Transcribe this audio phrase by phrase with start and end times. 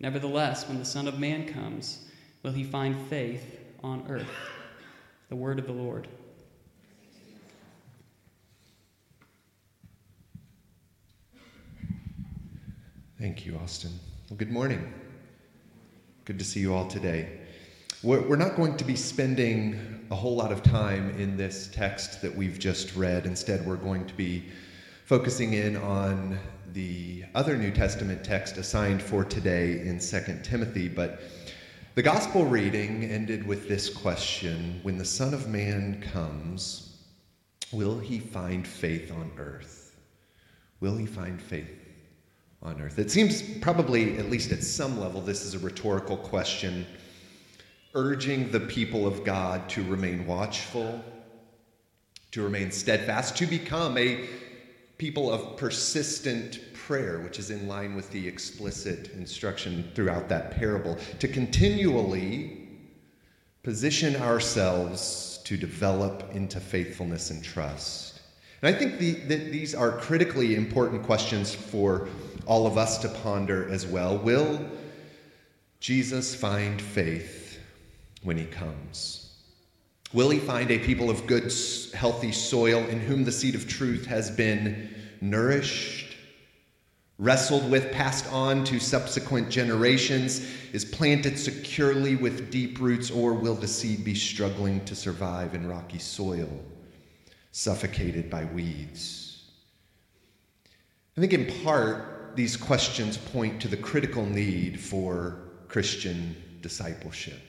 [0.00, 2.06] Nevertheless, when the Son of Man comes,
[2.42, 4.26] will he find faith on earth?
[5.28, 6.08] The word of the Lord.
[13.18, 13.90] Thank you, Austin.
[14.30, 14.90] Well, good morning.
[16.24, 17.40] Good to see you all today.
[18.02, 22.34] We're not going to be spending a whole lot of time in this text that
[22.34, 23.26] we've just read.
[23.26, 24.44] Instead, we're going to be
[25.04, 26.38] focusing in on
[26.72, 30.88] the other New Testament text assigned for today in 2 Timothy.
[30.88, 31.20] But
[31.94, 36.98] the gospel reading ended with this question When the Son of Man comes,
[37.72, 39.96] will he find faith on earth?
[40.80, 41.70] Will he find faith
[42.62, 42.98] on earth?
[42.98, 46.86] It seems probably, at least at some level, this is a rhetorical question
[47.94, 51.04] urging the people of God to remain watchful,
[52.30, 54.28] to remain steadfast, to become a
[55.00, 60.94] people of persistent prayer, which is in line with the explicit instruction throughout that parable,
[61.18, 62.68] to continually
[63.62, 68.20] position ourselves to develop into faithfulness and trust.
[68.60, 72.06] And I think the, that these are critically important questions for
[72.44, 74.18] all of us to ponder as well.
[74.18, 74.60] Will
[75.80, 77.58] Jesus find faith
[78.22, 79.19] when he comes?
[80.12, 81.52] Will he find a people of good,
[81.94, 86.16] healthy soil in whom the seed of truth has been nourished,
[87.18, 93.54] wrestled with, passed on to subsequent generations, is planted securely with deep roots, or will
[93.54, 96.48] the seed be struggling to survive in rocky soil,
[97.52, 99.44] suffocated by weeds?
[101.16, 105.36] I think in part, these questions point to the critical need for
[105.68, 107.40] Christian discipleship.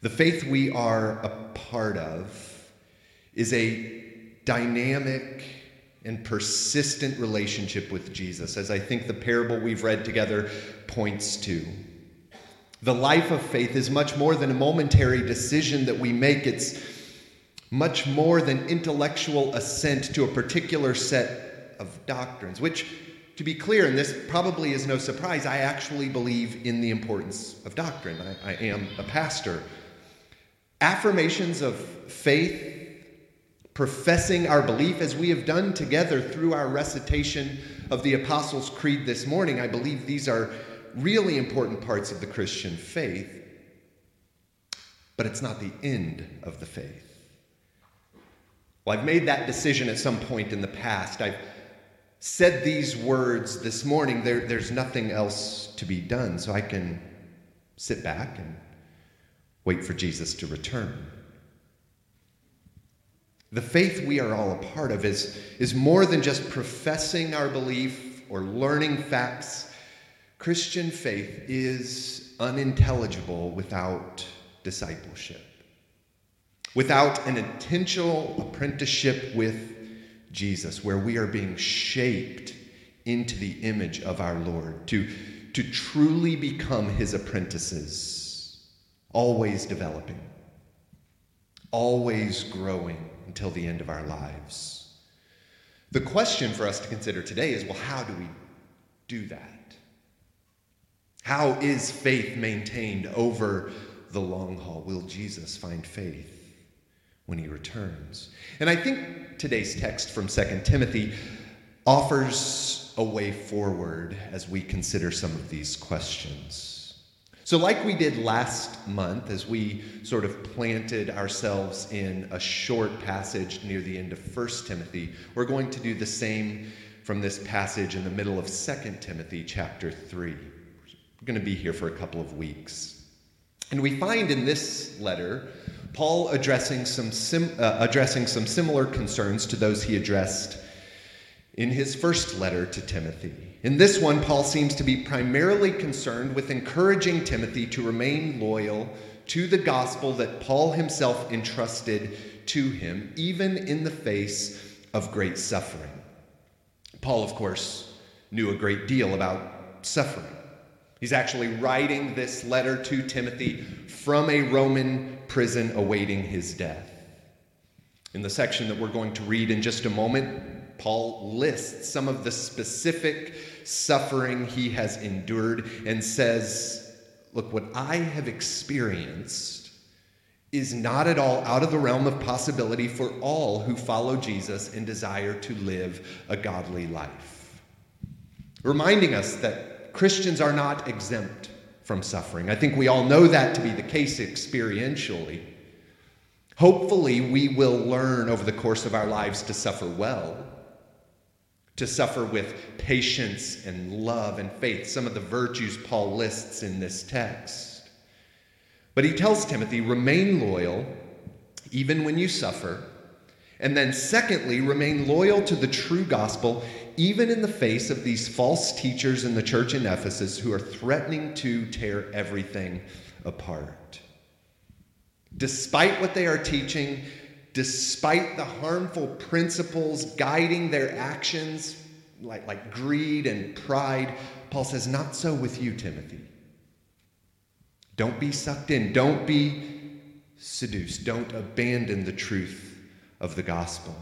[0.00, 2.70] The faith we are a part of
[3.34, 4.04] is a
[4.44, 5.42] dynamic
[6.04, 10.50] and persistent relationship with Jesus, as I think the parable we've read together
[10.86, 11.66] points to.
[12.80, 16.46] The life of faith is much more than a momentary decision that we make.
[16.46, 16.80] It's
[17.72, 22.86] much more than intellectual assent to a particular set of doctrines, which,
[23.34, 27.56] to be clear, and this probably is no surprise, I actually believe in the importance
[27.66, 28.16] of doctrine.
[28.44, 29.60] I, I am a pastor
[30.80, 32.64] affirmations of faith,
[33.74, 37.58] professing our belief as we have done together through our recitation
[37.90, 39.60] of the Apostles' Creed this morning.
[39.60, 40.50] I believe these are
[40.94, 43.30] really important parts of the Christian faith,
[45.16, 47.04] but it's not the end of the faith.
[48.84, 51.20] Well, I've made that decision at some point in the past.
[51.20, 51.36] I've
[52.20, 54.24] said these words this morning.
[54.24, 57.00] There, there's nothing else to be done, so I can
[57.76, 58.56] sit back and
[59.64, 61.06] wait for Jesus to return.
[63.50, 67.48] The faith we are all a part of is, is more than just professing our
[67.48, 69.72] belief or learning facts.
[70.38, 74.24] Christian faith is unintelligible without
[74.64, 75.40] discipleship,
[76.74, 79.74] without an intentional apprenticeship with
[80.30, 82.54] Jesus, where we are being shaped
[83.06, 85.08] into the image of our Lord, to,
[85.54, 88.17] to truly become his apprentices
[89.18, 90.20] always developing,
[91.72, 94.92] always growing until the end of our lives.
[95.90, 98.28] The question for us to consider today is well, how do we
[99.08, 99.74] do that?
[101.24, 103.72] How is faith maintained over
[104.12, 104.84] the long haul?
[104.86, 106.54] Will Jesus find faith
[107.26, 108.28] when he returns?
[108.60, 111.12] And I think today's text from 2 Timothy
[111.84, 116.77] offers a way forward as we consider some of these questions.
[117.48, 122.90] So, like we did last month, as we sort of planted ourselves in a short
[123.00, 126.70] passage near the end of 1 Timothy, we're going to do the same
[127.04, 130.32] from this passage in the middle of 2 Timothy chapter 3.
[130.32, 133.06] We're going to be here for a couple of weeks.
[133.70, 135.48] And we find in this letter
[135.94, 140.58] Paul addressing some, sim, uh, addressing some similar concerns to those he addressed
[141.58, 143.34] in his first letter to Timothy.
[143.64, 148.88] In this one, Paul seems to be primarily concerned with encouraging Timothy to remain loyal
[149.26, 152.16] to the gospel that Paul himself entrusted
[152.46, 155.90] to him, even in the face of great suffering.
[157.00, 157.92] Paul, of course,
[158.30, 159.52] knew a great deal about
[159.82, 160.36] suffering.
[161.00, 166.88] He's actually writing this letter to Timothy from a Roman prison awaiting his death.
[168.14, 172.08] In the section that we're going to read in just a moment, Paul lists some
[172.08, 173.34] of the specific
[173.64, 176.96] suffering he has endured and says,
[177.34, 179.70] Look, what I have experienced
[180.50, 184.74] is not at all out of the realm of possibility for all who follow Jesus
[184.74, 187.62] and desire to live a godly life.
[188.62, 191.50] Reminding us that Christians are not exempt
[191.82, 192.50] from suffering.
[192.50, 195.42] I think we all know that to be the case experientially.
[196.56, 200.36] Hopefully, we will learn over the course of our lives to suffer well,
[201.78, 206.80] to suffer with patience and love and faith, some of the virtues Paul lists in
[206.80, 207.88] this text.
[208.94, 210.84] But he tells Timothy, remain loyal
[211.70, 212.82] even when you suffer.
[213.60, 216.64] And then, secondly, remain loyal to the true gospel,
[216.96, 220.58] even in the face of these false teachers in the church in Ephesus who are
[220.58, 222.80] threatening to tear everything
[223.24, 224.00] apart.
[225.36, 227.04] Despite what they are teaching,
[227.58, 231.74] despite the harmful principles guiding their actions,
[232.22, 234.14] like, like greed and pride,
[234.48, 236.20] Paul says, Not so with you, Timothy.
[237.96, 238.92] Don't be sucked in.
[238.92, 240.00] Don't be
[240.38, 241.02] seduced.
[241.02, 242.78] Don't abandon the truth
[243.18, 243.96] of the gospel.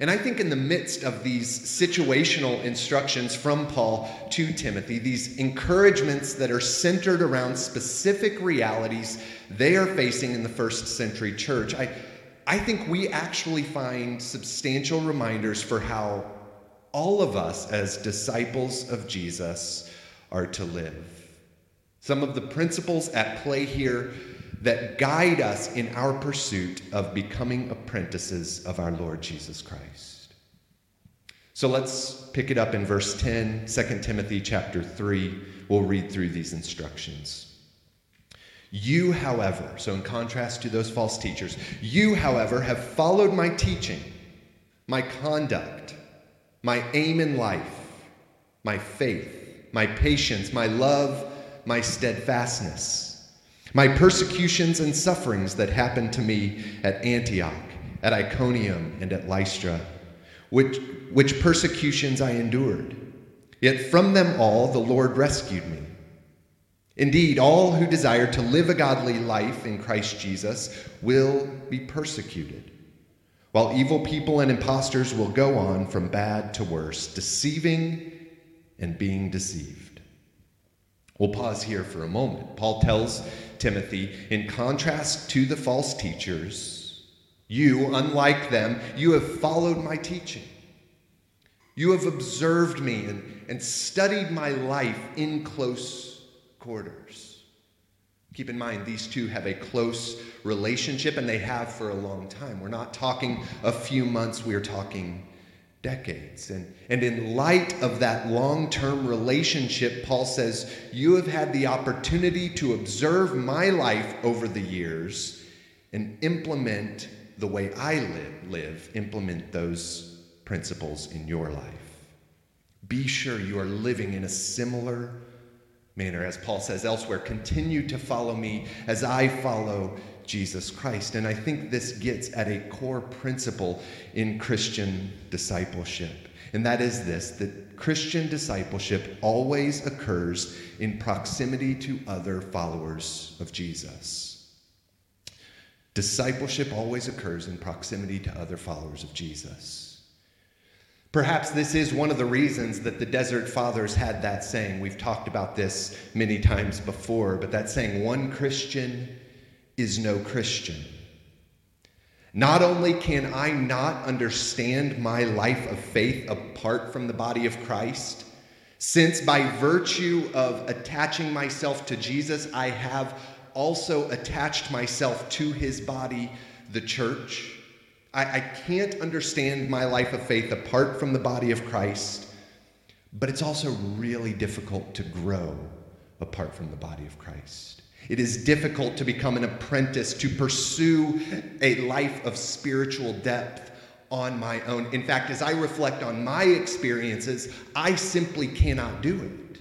[0.00, 5.38] And I think in the midst of these situational instructions from Paul to Timothy, these
[5.38, 11.74] encouragements that are centered around specific realities they are facing in the first century church,
[11.74, 11.92] I,
[12.46, 16.24] I think we actually find substantial reminders for how
[16.92, 19.92] all of us as disciples of Jesus
[20.30, 21.28] are to live.
[22.00, 24.12] Some of the principles at play here
[24.62, 30.34] that guide us in our pursuit of becoming apprentices of our Lord Jesus Christ.
[31.54, 35.40] So let's pick it up in verse 10, 2 Timothy chapter 3.
[35.68, 37.56] We'll read through these instructions.
[38.70, 44.00] You, however, so in contrast to those false teachers, you, however, have followed my teaching,
[44.86, 45.94] my conduct,
[46.62, 47.92] my aim in life,
[48.64, 51.32] my faith, my patience, my love,
[51.64, 53.08] my steadfastness
[53.74, 57.52] my persecutions and sufferings that happened to me at Antioch,
[58.02, 59.80] at Iconium, and at Lystra,
[60.50, 60.78] which,
[61.12, 62.96] which persecutions I endured.
[63.60, 65.78] Yet from them all the Lord rescued me.
[66.96, 72.72] Indeed, all who desire to live a godly life in Christ Jesus will be persecuted,
[73.52, 78.12] while evil people and impostors will go on from bad to worse, deceiving
[78.80, 80.00] and being deceived.
[81.18, 82.56] We'll pause here for a moment.
[82.56, 83.22] Paul tells
[83.58, 87.06] Timothy, in contrast to the false teachers,
[87.48, 90.42] you, unlike them, you have followed my teaching.
[91.74, 96.22] You have observed me and, and studied my life in close
[96.58, 97.44] quarters.
[98.34, 102.28] Keep in mind, these two have a close relationship and they have for a long
[102.28, 102.60] time.
[102.60, 105.27] We're not talking a few months, we're talking
[105.82, 106.50] decades.
[106.50, 111.66] And, and in light of that long term relationship, Paul says, You have had the
[111.66, 115.44] opportunity to observe my life over the years
[115.92, 117.08] and implement
[117.38, 121.88] the way I live, live implement those principles in your life.
[122.88, 125.12] Be sure you are living in a similar
[125.94, 126.24] manner.
[126.24, 129.96] As Paul says elsewhere, continue to follow me as I follow
[130.28, 131.16] Jesus Christ.
[131.16, 133.82] And I think this gets at a core principle
[134.14, 136.28] in Christian discipleship.
[136.52, 143.52] And that is this that Christian discipleship always occurs in proximity to other followers of
[143.52, 144.52] Jesus.
[145.94, 149.88] Discipleship always occurs in proximity to other followers of Jesus.
[151.10, 154.78] Perhaps this is one of the reasons that the Desert Fathers had that saying.
[154.78, 159.08] We've talked about this many times before, but that saying, one Christian
[159.78, 160.84] is no Christian.
[162.34, 167.58] Not only can I not understand my life of faith apart from the body of
[167.64, 168.26] Christ,
[168.78, 173.18] since by virtue of attaching myself to Jesus, I have
[173.54, 176.30] also attached myself to his body,
[176.72, 177.52] the church.
[178.14, 182.28] I, I, can't understand my life of faith apart from the body of Christ,
[183.12, 185.58] but it's also really difficult to grow
[186.20, 187.77] apart from the body of Christ.
[188.08, 191.20] It is difficult to become an apprentice, to pursue
[191.60, 193.70] a life of spiritual depth
[194.10, 194.86] on my own.
[194.94, 199.60] In fact, as I reflect on my experiences, I simply cannot do it.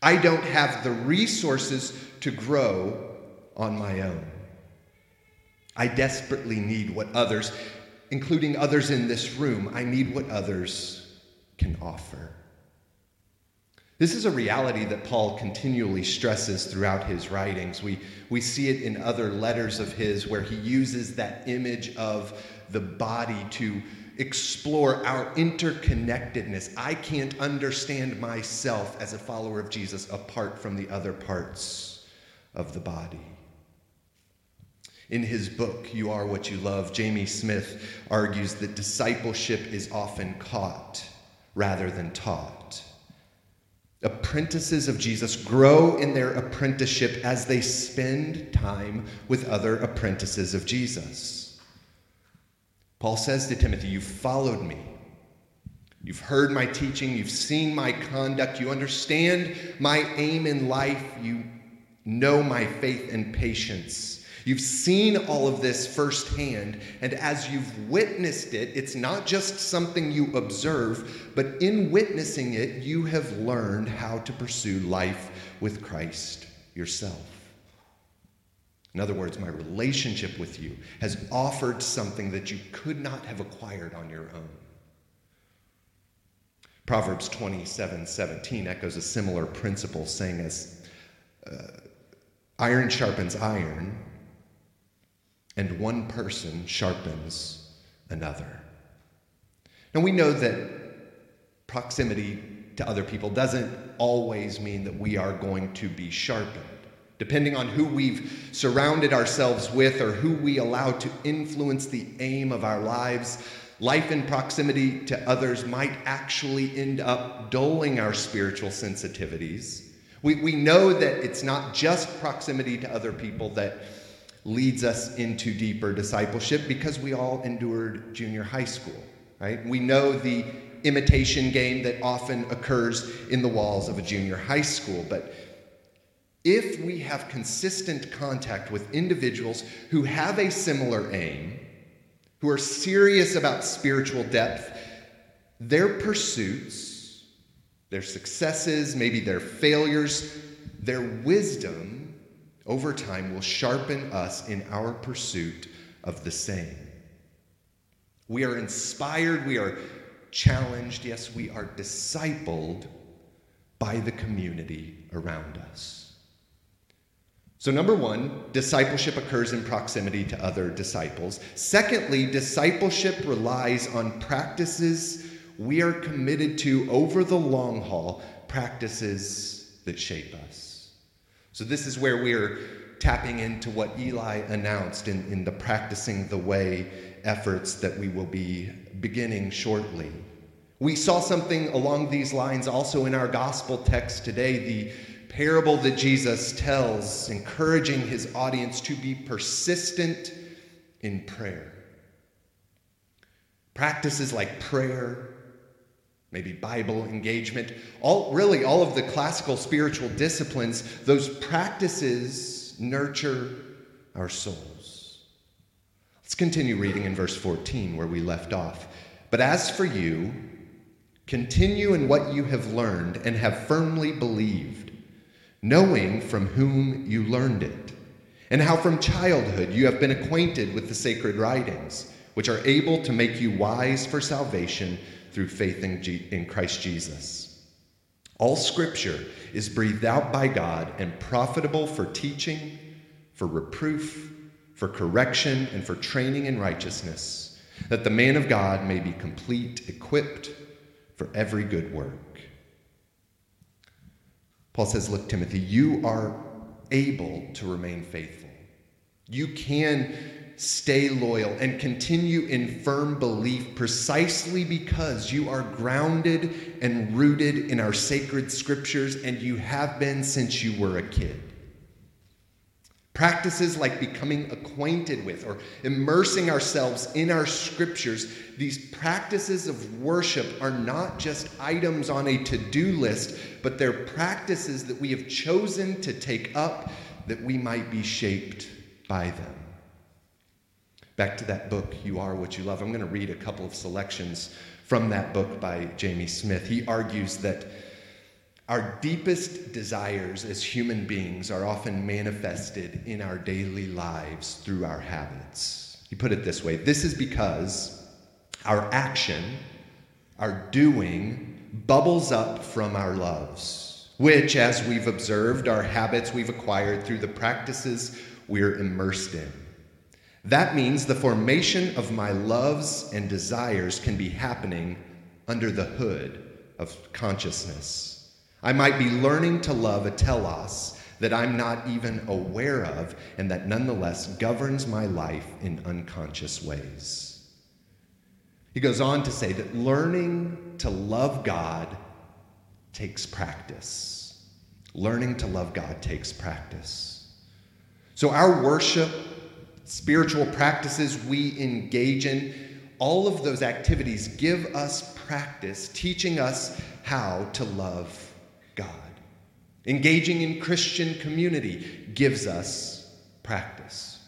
[0.00, 3.16] I don't have the resources to grow
[3.56, 4.24] on my own.
[5.76, 7.52] I desperately need what others,
[8.10, 11.20] including others in this room, I need what others
[11.58, 12.30] can offer.
[14.02, 17.84] This is a reality that Paul continually stresses throughout his writings.
[17.84, 22.44] We, we see it in other letters of his where he uses that image of
[22.70, 23.80] the body to
[24.18, 26.74] explore our interconnectedness.
[26.76, 32.08] I can't understand myself as a follower of Jesus apart from the other parts
[32.56, 33.24] of the body.
[35.10, 40.34] In his book, You Are What You Love, Jamie Smith argues that discipleship is often
[40.40, 41.08] caught
[41.54, 42.82] rather than taught.
[44.02, 50.66] Apprentices of Jesus grow in their apprenticeship as they spend time with other apprentices of
[50.66, 51.60] Jesus.
[52.98, 54.78] Paul says to Timothy, You've followed me.
[56.04, 57.16] You've heard my teaching.
[57.16, 58.60] You've seen my conduct.
[58.60, 61.04] You understand my aim in life.
[61.20, 61.44] You
[62.04, 64.21] know my faith and patience.
[64.44, 70.10] You've seen all of this firsthand, and as you've witnessed it, it's not just something
[70.10, 75.30] you observe, but in witnessing it, you have learned how to pursue life
[75.60, 77.20] with Christ yourself.
[78.94, 83.40] In other words, my relationship with you has offered something that you could not have
[83.40, 84.48] acquired on your own.
[86.84, 90.82] Proverbs 27 17 echoes a similar principle, saying, as
[91.50, 91.78] uh,
[92.58, 93.96] iron sharpens iron,
[95.56, 97.70] and one person sharpens
[98.10, 98.60] another.
[99.94, 102.42] Now, we know that proximity
[102.76, 106.64] to other people doesn't always mean that we are going to be sharpened.
[107.18, 112.50] Depending on who we've surrounded ourselves with or who we allow to influence the aim
[112.50, 113.46] of our lives,
[113.78, 119.84] life in proximity to others might actually end up dulling our spiritual sensitivities.
[120.22, 123.78] We, we know that it's not just proximity to other people that
[124.44, 129.02] leads us into deeper discipleship because we all endured junior high school,
[129.38, 129.64] right?
[129.66, 130.44] We know the
[130.84, 135.32] imitation game that often occurs in the walls of a junior high school, but
[136.44, 141.60] if we have consistent contact with individuals who have a similar aim,
[142.40, 144.76] who are serious about spiritual depth,
[145.60, 147.26] their pursuits,
[147.90, 150.36] their successes, maybe their failures,
[150.80, 152.01] their wisdom
[152.66, 155.68] over time will sharpen us in our pursuit
[156.04, 156.76] of the same.
[158.28, 159.78] We are inspired, we are
[160.30, 162.86] challenged, yes, we are discipled
[163.78, 166.12] by the community around us.
[167.58, 171.38] So, number one, discipleship occurs in proximity to other disciples.
[171.54, 175.28] Secondly, discipleship relies on practices
[175.58, 180.61] we are committed to over the long haul, practices that shape us.
[181.52, 182.58] So, this is where we're
[182.98, 186.86] tapping into what Eli announced in, in the practicing the way
[187.24, 190.10] efforts that we will be beginning shortly.
[190.78, 194.92] We saw something along these lines also in our gospel text today, the
[195.28, 200.32] parable that Jesus tells, encouraging his audience to be persistent
[201.00, 201.72] in prayer.
[203.74, 205.31] Practices like prayer,
[206.32, 213.54] maybe Bible engagement, all really all of the classical spiritual disciplines, those practices nurture
[214.14, 215.26] our souls.
[216.22, 218.88] Let's continue reading in verse 14 where we left off.
[219.30, 220.32] But as for you,
[221.26, 224.90] continue in what you have learned and have firmly believed,
[225.60, 227.92] knowing from whom you learned it,
[228.50, 233.02] and how from childhood you have been acquainted with the sacred writings, which are able
[233.02, 234.98] to make you wise for salvation
[235.32, 237.62] through faith in, G- in Christ Jesus.
[238.38, 242.78] All scripture is breathed out by God and profitable for teaching,
[243.32, 244.32] for reproof,
[244.74, 249.88] for correction, and for training in righteousness, that the man of God may be complete,
[249.88, 250.50] equipped
[251.16, 252.40] for every good work.
[254.72, 256.34] Paul says, Look, Timothy, you are
[256.90, 258.50] able to remain faithful.
[259.28, 260.14] You can
[260.62, 267.80] stay loyal, and continue in firm belief precisely because you are grounded and rooted in
[267.80, 271.42] our sacred scriptures, and you have been since you were a kid.
[273.12, 280.46] Practices like becoming acquainted with or immersing ourselves in our scriptures, these practices of worship
[280.62, 285.28] are not just items on a to do list, but they're practices that we have
[285.28, 286.90] chosen to take up
[287.26, 288.68] that we might be shaped
[289.08, 289.61] by them.
[291.16, 292.80] Back to that book, You Are What You Love.
[292.80, 294.54] I'm going to read a couple of selections
[294.86, 296.66] from that book by Jamie Smith.
[296.66, 297.66] He argues that
[298.68, 305.00] our deepest desires as human beings are often manifested in our daily lives through our
[305.00, 305.98] habits.
[306.08, 308.06] He put it this way this is because
[308.64, 309.44] our action,
[310.38, 317.04] our doing, bubbles up from our loves, which, as we've observed, are habits we've acquired
[317.04, 319.52] through the practices we're immersed in.
[320.44, 324.96] That means the formation of my loves and desires can be happening
[325.46, 328.34] under the hood of consciousness.
[328.62, 333.48] I might be learning to love a telos that I'm not even aware of and
[333.50, 337.32] that nonetheless governs my life in unconscious ways.
[338.74, 341.96] He goes on to say that learning to love God
[342.92, 344.42] takes practice.
[344.94, 347.32] Learning to love God takes practice.
[348.14, 349.10] So, our worship,
[349.84, 352.54] spiritual practices we engage in,
[352.98, 358.32] all of those activities give us practice, teaching us how to love
[358.74, 358.88] God.
[359.86, 364.20] Engaging in Christian community gives us practice.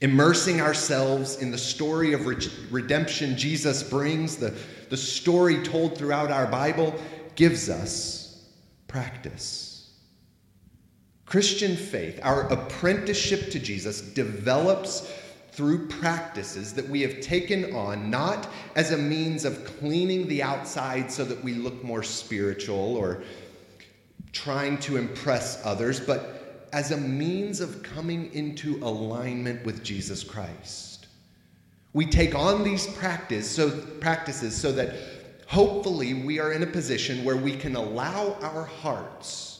[0.00, 2.26] Immersing ourselves in the story of
[2.70, 4.54] redemption Jesus brings, the,
[4.90, 6.94] the story told throughout our Bible,
[7.34, 8.44] gives us
[8.88, 9.71] practice.
[11.32, 15.10] Christian faith, our apprenticeship to Jesus, develops
[15.52, 21.10] through practices that we have taken on, not as a means of cleaning the outside
[21.10, 23.22] so that we look more spiritual or
[24.32, 31.06] trying to impress others, but as a means of coming into alignment with Jesus Christ.
[31.94, 33.70] We take on these practice, so,
[34.00, 34.96] practices so that
[35.46, 39.51] hopefully we are in a position where we can allow our hearts,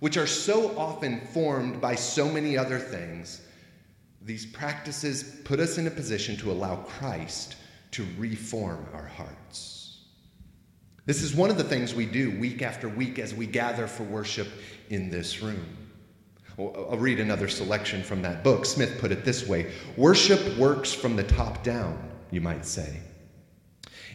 [0.00, 3.40] which are so often formed by so many other things,
[4.22, 7.56] these practices put us in a position to allow Christ
[7.92, 10.00] to reform our hearts.
[11.06, 14.04] This is one of the things we do week after week as we gather for
[14.04, 14.48] worship
[14.88, 15.76] in this room.
[16.58, 18.64] I'll read another selection from that book.
[18.64, 23.00] Smith put it this way Worship works from the top down, you might say.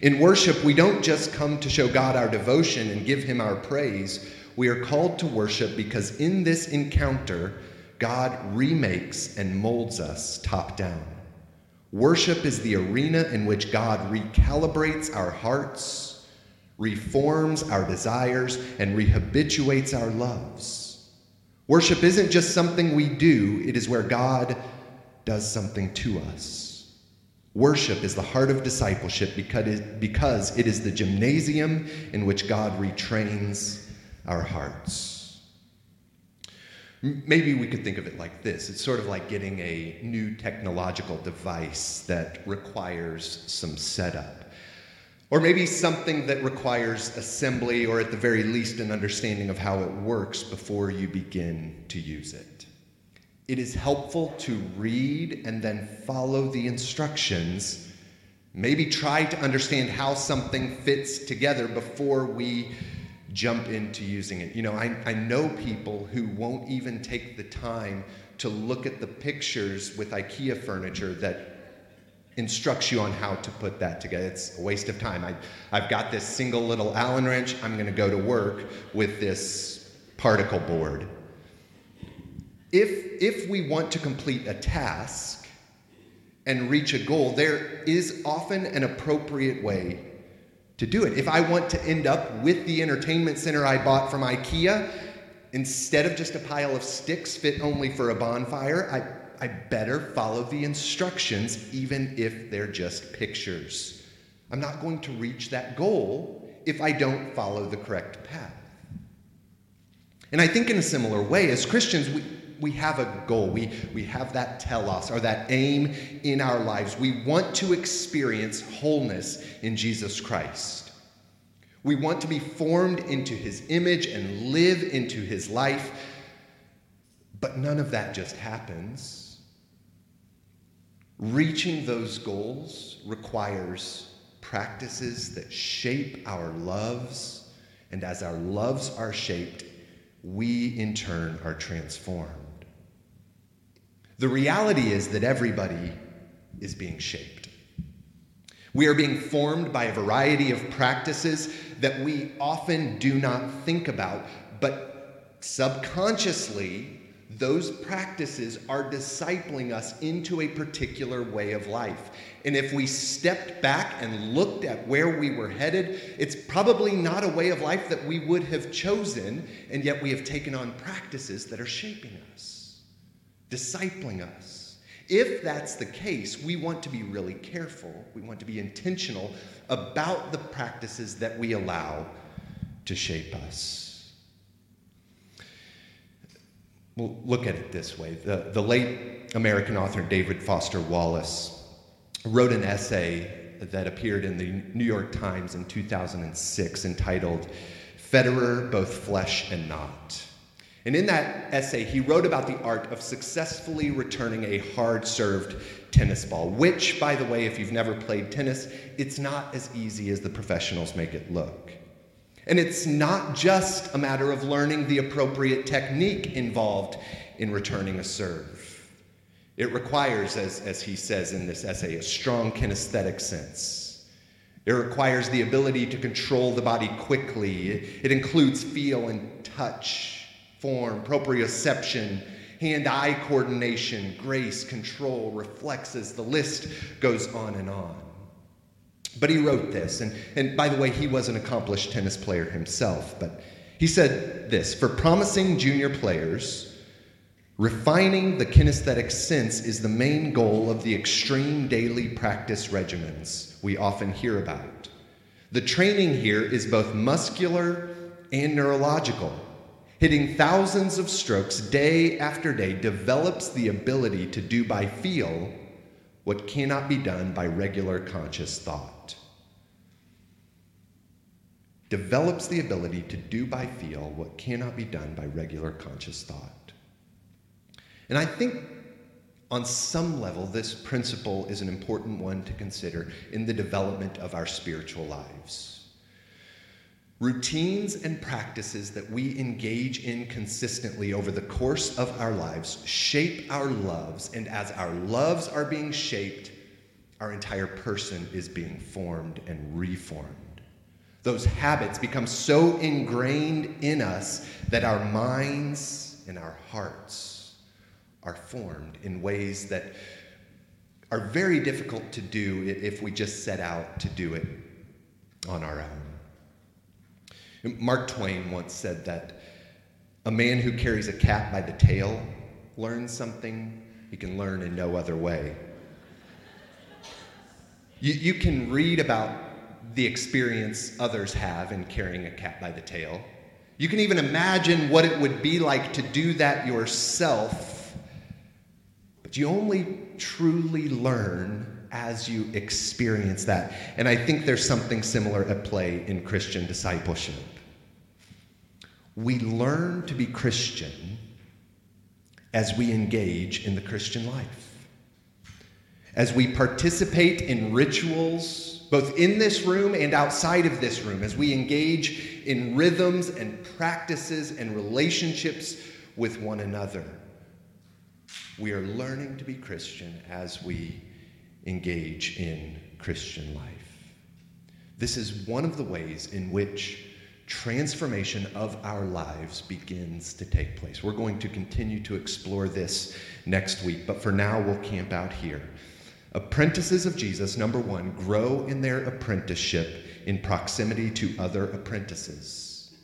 [0.01, 3.55] In worship, we don't just come to show God our devotion and give him our
[3.55, 4.33] praise.
[4.59, 7.53] We are called to worship because in this encounter,
[7.97, 11.05] God remakes and molds us top down.
[11.93, 16.27] Worship is the arena in which God recalibrates our hearts,
[16.77, 21.09] reforms our desires, and rehabituates our loves.
[21.67, 24.57] Worship isn't just something we do, it is where God
[25.23, 26.97] does something to us.
[27.53, 33.85] Worship is the heart of discipleship because it is the gymnasium in which God retrains
[34.25, 35.41] our hearts.
[37.01, 40.35] Maybe we could think of it like this it's sort of like getting a new
[40.35, 44.39] technological device that requires some setup.
[45.31, 49.79] Or maybe something that requires assembly or, at the very least, an understanding of how
[49.79, 52.65] it works before you begin to use it.
[53.47, 57.91] It is helpful to read and then follow the instructions.
[58.55, 62.71] Maybe try to understand how something fits together before we
[63.33, 64.55] jump into using it.
[64.55, 68.03] You know, I, I know people who won't even take the time
[68.39, 71.57] to look at the pictures with IKEA furniture that
[72.37, 74.27] instructs you on how to put that together.
[74.27, 75.25] It's a waste of time.
[75.25, 75.35] I,
[75.71, 77.55] I've got this single little Allen wrench.
[77.61, 81.07] I'm going to go to work with this particle board.
[82.71, 85.47] If, if we want to complete a task
[86.45, 90.08] and reach a goal, there is often an appropriate way
[90.79, 91.17] to do it.
[91.17, 94.89] If I want to end up with the entertainment center I bought from IKEA,
[95.51, 99.99] instead of just a pile of sticks fit only for a bonfire, I, I better
[100.15, 104.03] follow the instructions, even if they're just pictures.
[104.51, 108.53] I'm not going to reach that goal if I don't follow the correct path.
[110.31, 112.23] And I think in a similar way, as Christians, we,
[112.59, 113.47] we have a goal.
[113.47, 116.97] We, we have that telos or that aim in our lives.
[116.97, 120.91] We want to experience wholeness in Jesus Christ.
[121.83, 125.91] We want to be formed into his image and live into his life.
[127.39, 129.37] But none of that just happens.
[131.19, 137.49] Reaching those goals requires practices that shape our loves,
[137.91, 139.63] and as our loves are shaped,
[140.23, 142.38] we in turn are transformed.
[144.19, 145.93] The reality is that everybody
[146.59, 147.47] is being shaped.
[148.73, 153.87] We are being formed by a variety of practices that we often do not think
[153.87, 154.25] about,
[154.59, 156.99] but subconsciously,
[157.37, 162.11] those practices are discipling us into a particular way of life.
[162.43, 167.23] And if we stepped back and looked at where we were headed, it's probably not
[167.23, 170.73] a way of life that we would have chosen, and yet we have taken on
[170.73, 172.58] practices that are shaping us
[173.49, 174.77] discipling us.
[175.07, 177.93] If that's the case, we want to be really careful.
[178.13, 179.31] We want to be intentional
[179.69, 182.05] about the practices that we allow
[182.85, 184.11] to shape us.
[186.95, 191.63] Well, look at it this way the, the late American author David Foster Wallace
[192.25, 197.47] wrote an essay that appeared in the New York Times in 2006 entitled
[197.97, 200.23] Federer, Both Flesh and Not.
[200.85, 205.61] And in that essay, he wrote about the art of successfully returning a hard served
[205.91, 210.09] tennis ball, which, by the way, if you've never played tennis, it's not as easy
[210.09, 211.71] as the professionals make it look.
[212.47, 216.97] And it's not just a matter of learning the appropriate technique involved
[217.37, 218.65] in returning a serve.
[219.57, 224.05] It requires, as, as he says in this essay, a strong kinesthetic sense.
[224.65, 227.71] It requires the ability to control the body quickly.
[227.71, 230.18] It, it includes feel and touch,
[230.59, 232.21] form, proprioception,
[232.59, 236.13] hand eye coordination, grace, control, reflexes.
[236.13, 236.67] The list
[236.99, 237.95] goes on and on.
[239.19, 242.45] But he wrote this, and, and by the way, he was an accomplished tennis player
[242.45, 243.41] himself, but
[243.79, 246.77] he said this For promising junior players,
[247.57, 253.77] refining the kinesthetic sense is the main goal of the extreme daily practice regimens we
[253.77, 254.89] often hear about.
[255.51, 257.89] The training here is both muscular
[258.31, 259.33] and neurological.
[259.99, 265.51] Hitting thousands of strokes day after day develops the ability to do by feel
[266.23, 269.15] what cannot be done by regular conscious thought.
[271.89, 276.71] Develops the ability to do by feel what cannot be done by regular conscious thought.
[278.07, 278.63] And I think
[279.51, 284.33] on some level, this principle is an important one to consider in the development of
[284.33, 285.78] our spiritual lives.
[287.19, 293.51] Routines and practices that we engage in consistently over the course of our lives shape
[293.51, 296.51] our loves, and as our loves are being shaped,
[297.19, 300.61] our entire person is being formed and reformed.
[301.23, 307.55] Those habits become so ingrained in us that our minds and our hearts
[308.23, 309.93] are formed in ways that
[311.11, 314.47] are very difficult to do if we just set out to do it
[315.49, 316.08] on our own.
[317.63, 319.41] Mark Twain once said that
[320.25, 322.21] a man who carries a cat by the tail
[322.77, 325.55] learns something he can learn in no other way.
[327.99, 332.81] You, you can read about the experience others have in carrying a cat by the
[332.81, 333.21] tail.
[333.77, 337.93] You can even imagine what it would be like to do that yourself,
[339.21, 343.73] but you only truly learn as you experience that.
[343.97, 347.35] And I think there's something similar at play in Christian discipleship.
[349.15, 351.17] We learn to be Christian
[352.53, 354.75] as we engage in the Christian life.
[356.15, 361.37] As we participate in rituals, both in this room and outside of this room, as
[361.37, 365.75] we engage in rhythms and practices and relationships
[366.15, 367.05] with one another,
[368.57, 371.01] we are learning to be Christian as we
[371.69, 373.69] engage in Christian life.
[374.97, 377.05] This is one of the ways in which
[377.45, 381.03] transformation of our lives begins to take place.
[381.03, 385.31] We're going to continue to explore this next week, but for now, we'll camp out
[385.31, 385.61] here.
[386.33, 392.97] Apprentices of Jesus, number one, grow in their apprenticeship in proximity to other apprentices.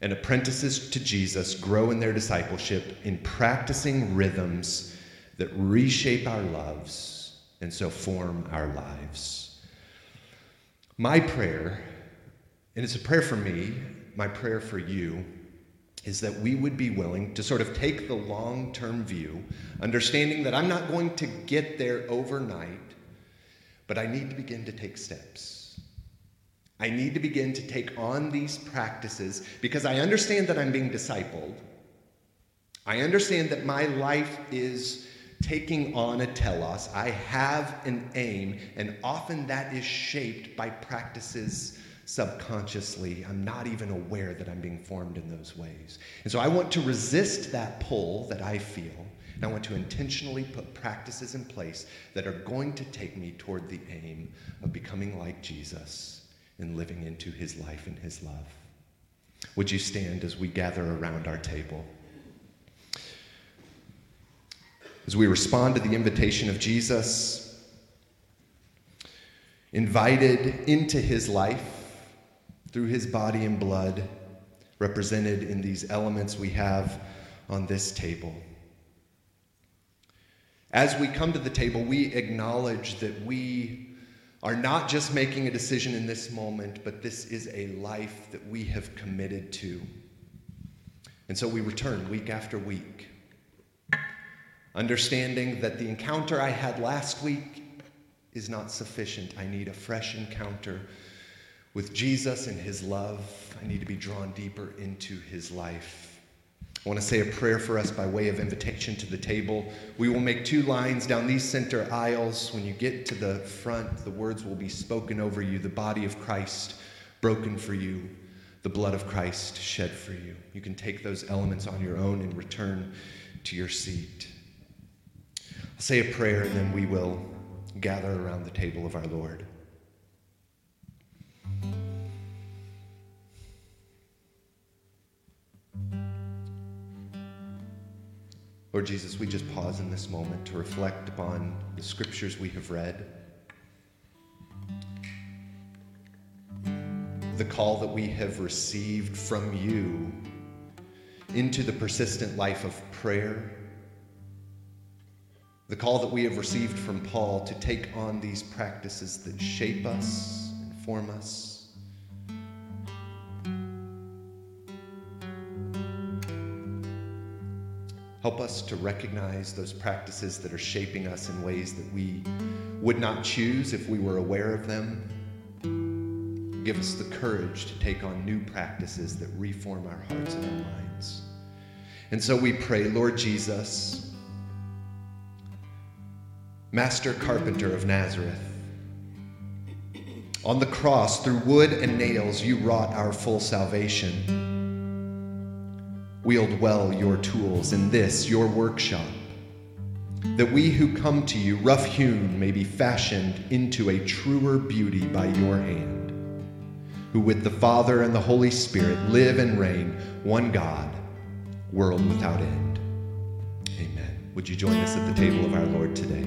[0.00, 4.96] And apprentices to Jesus grow in their discipleship in practicing rhythms
[5.38, 7.21] that reshape our loves
[7.62, 9.60] and so form our lives.
[10.98, 11.82] My prayer,
[12.76, 13.72] and it's a prayer for me,
[14.16, 15.24] my prayer for you,
[16.04, 19.42] is that we would be willing to sort of take the long term view,
[19.80, 22.80] understanding that I'm not going to get there overnight,
[23.86, 25.80] but I need to begin to take steps.
[26.80, 30.90] I need to begin to take on these practices because I understand that I'm being
[30.90, 31.54] discipled.
[32.84, 35.06] I understand that my life is
[35.42, 36.88] taking on a telos.
[36.94, 43.24] I have an aim, and often that is shaped by practices subconsciously.
[43.28, 45.98] I'm not even aware that I'm being formed in those ways.
[46.24, 49.74] And so I want to resist that pull that I feel, and I want to
[49.74, 54.72] intentionally put practices in place that are going to take me toward the aim of
[54.72, 56.26] becoming like Jesus
[56.58, 58.46] and living into his life and his love.
[59.56, 61.84] Would you stand as we gather around our table?
[65.06, 67.60] As we respond to the invitation of Jesus,
[69.72, 72.06] invited into his life
[72.70, 74.08] through his body and blood,
[74.78, 77.00] represented in these elements we have
[77.48, 78.34] on this table.
[80.72, 83.88] As we come to the table, we acknowledge that we
[84.42, 88.44] are not just making a decision in this moment, but this is a life that
[88.48, 89.80] we have committed to.
[91.28, 93.08] And so we return week after week
[94.74, 97.62] understanding that the encounter I had last week
[98.32, 99.34] is not sufficient.
[99.38, 100.80] I need a fresh encounter
[101.74, 103.20] with Jesus and his love.
[103.62, 106.20] I need to be drawn deeper into his life.
[106.84, 109.64] I want to say a prayer for us by way of invitation to the table.
[109.98, 112.52] We will make two lines down these center aisles.
[112.52, 116.04] When you get to the front, the words will be spoken over you the body
[116.04, 116.74] of Christ
[117.20, 118.10] broken for you,
[118.64, 120.34] the blood of Christ shed for you.
[120.54, 122.92] You can take those elements on your own and return
[123.44, 124.26] to your seat.
[125.82, 127.20] Say a prayer and then we will
[127.80, 129.44] gather around the table of our Lord.
[138.72, 142.70] Lord Jesus, we just pause in this moment to reflect upon the scriptures we have
[142.70, 143.04] read,
[147.38, 150.12] the call that we have received from you
[151.34, 153.56] into the persistent life of prayer,
[155.68, 159.86] the call that we have received from Paul to take on these practices that shape
[159.86, 161.68] us and form us.
[168.22, 172.22] Help us to recognize those practices that are shaping us in ways that we
[172.80, 175.02] would not choose if we were aware of them.
[176.64, 180.70] Give us the courage to take on new practices that reform our hearts and our
[180.70, 181.22] minds.
[182.12, 184.11] And so we pray, Lord Jesus,
[186.74, 188.40] Master Carpenter of Nazareth,
[190.42, 194.14] on the cross, through wood and nails, you wrought our full salvation.
[196.24, 199.06] Wield well your tools in this, your workshop,
[200.38, 205.06] that we who come to you, rough hewn, may be fashioned into a truer beauty
[205.06, 206.10] by your hand,
[207.12, 209.90] who with the Father and the Holy Spirit live and reign,
[210.24, 210.90] one God,
[211.70, 212.71] world without end.
[214.34, 216.24] Would you join us at the table of our Lord today?